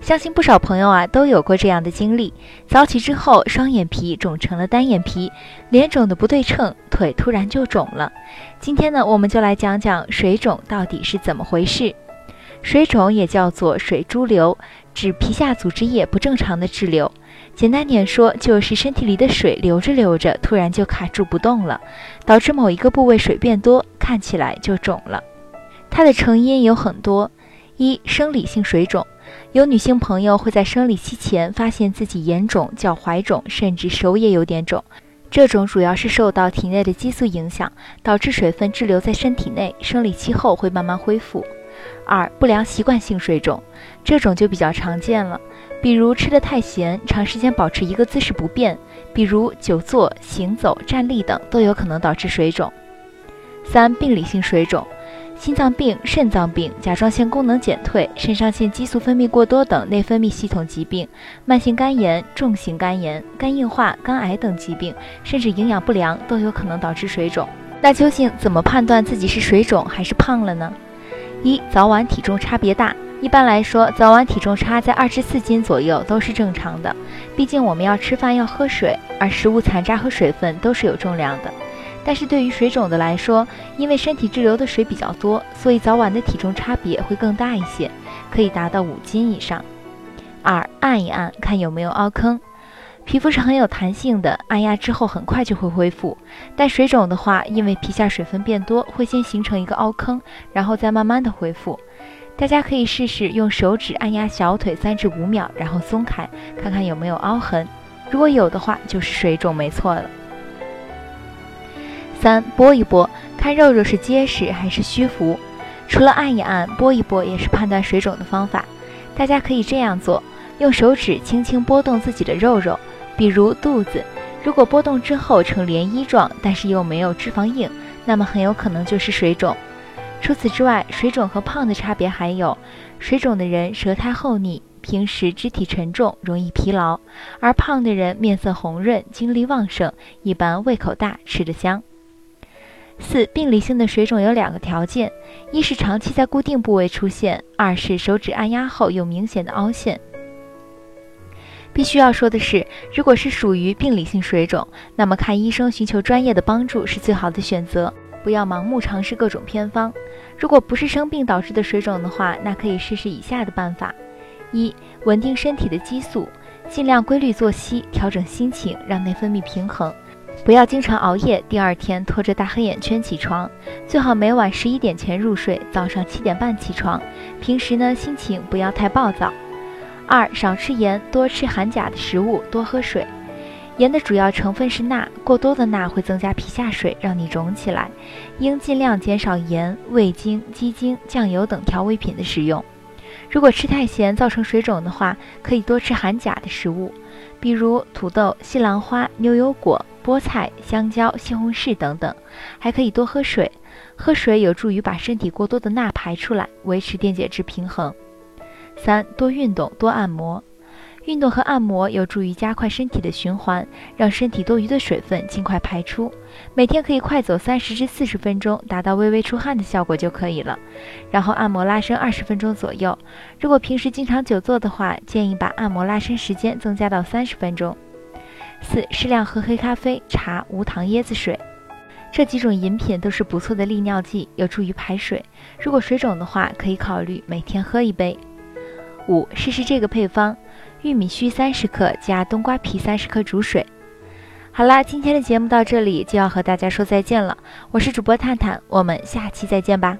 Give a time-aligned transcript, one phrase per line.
[0.00, 2.32] 相信不少朋友啊都有过这样的经历：
[2.66, 5.30] 早起之后，双眼皮肿成了单眼皮，
[5.68, 8.10] 脸肿的不对称，腿突然就肿了。
[8.58, 11.94] 今天呢，我们就来讲讲水肿到底是怎么回事。
[12.62, 14.56] 水肿也叫做水潴留，
[14.94, 17.10] 指皮下组织液不正常的滞留。
[17.54, 21.80] 简单点说，就是身体里的水流着流着，突然就卡住不动了，
[22.24, 25.22] 导致某一个部位水变多，看起来就肿了。
[25.88, 27.30] 它的成因有很多：
[27.76, 29.06] 一、生理性水肿。
[29.52, 34.84] 有女性朋友会在生理期前发现自己眼肿、脚踝肿，甚至手也有点肿。
[35.30, 37.70] 这种主要是受到体内的激素影响，
[38.02, 41.44] 导致水分滞留在身体内，生理期后会慢慢恢复。
[42.04, 43.62] 二、不良习惯性水肿，
[44.02, 45.40] 这种就比较常见了，
[45.80, 48.76] 比如吃得太咸，长时间保持一个姿势不变，
[49.14, 52.72] 比如久坐、行走、站立等，都有可能导致水肿。
[53.64, 54.84] 三、病理性水肿。
[55.40, 61.08] 心脏病、肾脏病、甲状腺功能减退、肾上腺激素分泌过多等内分泌系统疾病、
[61.46, 64.94] 慢性肝炎、重型肝炎、肝硬化、肝癌等疾病，
[65.24, 67.48] 甚至营养不良都有可能导致水肿。
[67.80, 70.70] 那究竟怎么判断自己是水肿还是胖了呢？
[71.42, 72.94] 一、早晚体重差别大。
[73.22, 76.94] 一般来说，早晚体重差在二至四斤左右都是正常的。
[77.34, 81.50] 毕竟我们要吃饭要喝水，而食物残渣和水分都是有重量的。
[82.04, 87.90] 但是对于水肿的来说，因为身体滞留的水比较多，所以早晚的体重差别会更大一些，
[88.30, 89.64] 可以达到五斤以上。
[90.42, 92.40] 二，按一按看有没有凹坑。
[93.04, 96.16] 皮肤是很有弹性的，按压之后很快就会恢复。
[96.54, 100.20] 但水肿的话，因为皮下水分变多，会先形成一个凹坑，
[100.52, 101.78] 然后再慢慢的恢复。
[102.36, 106.28] 大家可以试试用手指按压小腿三至五秒，然后松开，
[106.62, 107.66] 看看有没有凹痕。
[108.10, 110.04] 如果有的话，就是水肿没错了。
[112.20, 113.08] 三拨一拨，
[113.38, 115.40] 看肉肉是结实还是虚浮。
[115.88, 118.64] 除了按一按、拨一拨，也是判断水肿的方法。
[119.16, 120.22] 大家可以这样做：
[120.58, 122.78] 用手指轻轻拨动自己的肉肉，
[123.16, 124.04] 比如肚子。
[124.44, 127.68] 如果拨动之后呈涟漪状，但是又没有脂肪硬，
[128.04, 129.56] 那么很有可能就是水肿。
[130.20, 132.56] 除此之外，水肿和胖的差别还有：
[132.98, 137.00] 水肿的人舌苔厚腻，平时肢体沉重，容易疲劳；
[137.40, 139.92] 而胖的人面色红润，精力旺盛，
[140.22, 141.82] 一般胃口大，吃得香。
[143.00, 145.10] 四病理性的水肿有两个条件：
[145.50, 149.98] 一是长期在固定部位出现；二是手指按压后有明显的凹陷。
[151.72, 159.92] 必须要说的是，如果是属于病理性水肿，那么看医生寻求专业的帮助是最好的选择，不要盲目尝试各种偏方。
[160.36, 163.94] 如果不是生病导致的水肿的话，那可以试试以下的办法：
[164.52, 164.74] 一、
[165.04, 166.28] 稳定身体的激素，
[166.68, 169.92] 尽量规律作息，调整心情，让内分泌平衡。
[170.42, 173.48] 不要经常熬夜，第二天拖着大黑眼圈起床，
[173.86, 177.00] 最好每晚十一点前入睡，早上七点半起床。
[177.42, 179.30] 平时呢，心情不要太暴躁。
[180.06, 183.06] 二，少吃盐，多吃含钾的食物，多喝水。
[183.76, 187.90] 盐的主要成分是钠，过多的钠会增加皮下水，让你肿起来。
[188.38, 192.64] 应尽量减少盐、味精、鸡精、酱油等调味品的使用。
[193.30, 196.92] 如果吃太咸造成水肿的话，可以多吃含钾的食物，
[197.38, 199.84] 比如土豆、西兰花、牛油果。
[200.04, 202.14] 菠菜、香蕉、西红柿等等，
[202.58, 203.50] 还可以多喝水。
[203.96, 207.94] 喝水有助于把身体过多的钠排出来，维持电解质平衡。
[208.76, 210.42] 三、多运动，多按摩。
[211.06, 213.66] 运动和按摩有助于加快身体的循环，
[213.96, 216.12] 让身体多余的水分尽快排出。
[216.54, 220.58] 每天可以快走三十至四十分钟，达到微微出汗的效果就可以了。
[221.10, 222.96] 然后按摩拉伸二十分钟左右。
[223.40, 227.74] 如果平时经常久坐的话，建议把按摩拉伸时间增加到三十分钟。
[228.60, 231.38] 四、适量喝黑咖啡、茶、无糖椰子水，
[232.12, 235.24] 这几种饮品都是不错的利尿剂，有助于排水。
[235.60, 238.16] 如果水肿的话，可以考虑每天喝一杯。
[239.08, 240.36] 五、试试这个配方：
[240.82, 243.64] 玉米须三十克加冬瓜皮三十克煮水。
[244.52, 247.36] 好啦，今天的节目到这里就要和大家说再见了，
[247.70, 249.96] 我是主播探探，我们下期再见吧。